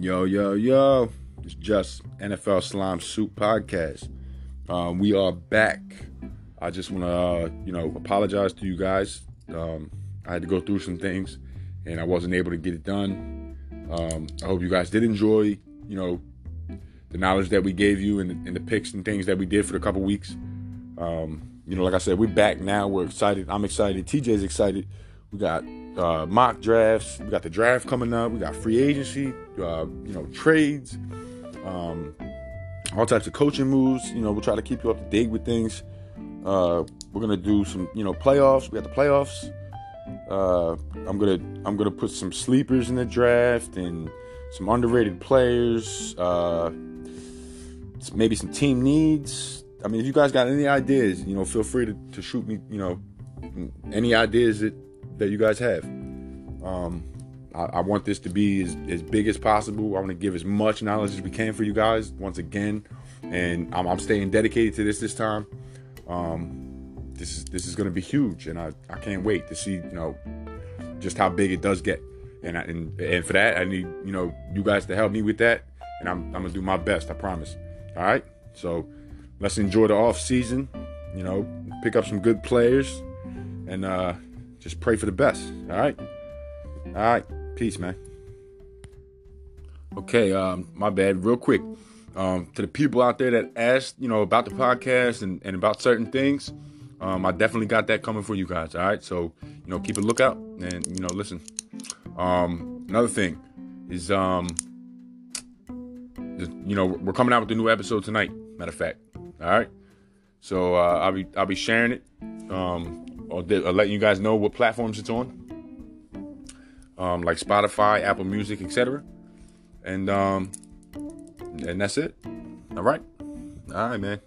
[0.00, 1.10] Yo, yo, yo.
[1.42, 4.08] It's just NFL Slime Soup Podcast.
[4.68, 5.80] Um, we are back.
[6.60, 9.22] I just want to, uh, you know, apologize to you guys.
[9.52, 9.90] Um,
[10.24, 11.38] I had to go through some things
[11.84, 13.58] and I wasn't able to get it done.
[13.90, 16.20] Um, I hope you guys did enjoy, you know,
[17.10, 19.66] the knowledge that we gave you and, and the picks and things that we did
[19.66, 20.36] for the couple weeks.
[20.96, 22.86] Um, you know, like I said, we're back now.
[22.86, 23.50] We're excited.
[23.50, 24.06] I'm excited.
[24.06, 24.86] TJ's excited.
[25.32, 25.64] We got
[25.96, 27.18] uh, mock drafts.
[27.18, 28.32] We got the draft coming up.
[28.32, 29.34] We got free agency.
[29.58, 30.96] Uh, you know, trades.
[31.64, 32.14] Um,
[32.96, 34.10] all types of coaching moves.
[34.12, 35.82] You know, we'll try to keep you up to date with things.
[36.44, 38.70] Uh, we're gonna do some, you know, playoffs.
[38.70, 39.52] We got the playoffs.
[40.30, 44.10] Uh, I'm gonna I'm gonna put some sleepers in the draft and
[44.52, 46.14] some underrated players.
[46.16, 46.70] Uh,
[48.14, 49.64] maybe some team needs.
[49.84, 52.46] I mean, if you guys got any ideas, you know, feel free to, to shoot
[52.46, 52.58] me.
[52.70, 53.00] You know,
[53.92, 54.74] any ideas that
[55.18, 55.84] that you guys have.
[56.64, 57.04] Um,
[57.54, 59.96] I, I, want this to be as, as big as possible.
[59.96, 62.84] I want to give as much knowledge as we can for you guys once again,
[63.22, 65.46] and I'm, I'm staying dedicated to this this time.
[66.08, 66.68] Um,
[67.14, 69.74] this is this is going to be huge, and I, I can't wait to see
[69.74, 70.16] you know
[71.00, 72.02] just how big it does get.
[72.42, 75.22] And I, and and for that, I need you know you guys to help me
[75.22, 75.64] with that,
[76.00, 77.10] and I'm I'm gonna do my best.
[77.10, 77.56] I promise.
[77.96, 78.24] All right.
[78.52, 78.88] So
[79.40, 80.68] let's enjoy the off season.
[81.14, 81.46] You know,
[81.82, 83.02] pick up some good players,
[83.66, 84.14] and uh,
[84.58, 85.42] just pray for the best.
[85.70, 85.98] All right.
[86.86, 87.24] All right.
[87.56, 87.96] Peace, man.
[89.96, 90.32] Okay.
[90.32, 91.24] Um, my bad.
[91.24, 91.62] Real quick.
[92.16, 95.54] Um, to the people out there that asked, you know, about the podcast and, and
[95.54, 96.52] about certain things,
[97.00, 98.74] um, I definitely got that coming for you guys.
[98.74, 99.02] All right.
[99.02, 101.40] So, you know, keep a lookout and, you know, listen.
[102.16, 103.40] Um, another thing
[103.88, 104.48] is, um,
[106.38, 108.32] you know, we're coming out with a new episode tonight.
[108.58, 108.98] Matter of fact.
[109.16, 109.68] All right.
[110.40, 112.02] So uh, I'll be I'll be sharing it.
[112.50, 116.46] Um, or, or letting you guys know what platforms it's on,
[116.98, 119.02] um, like Spotify, Apple Music, etc.
[119.84, 120.50] And um,
[120.94, 122.14] and that's it.
[122.76, 123.02] All right,
[123.74, 124.20] all right, man.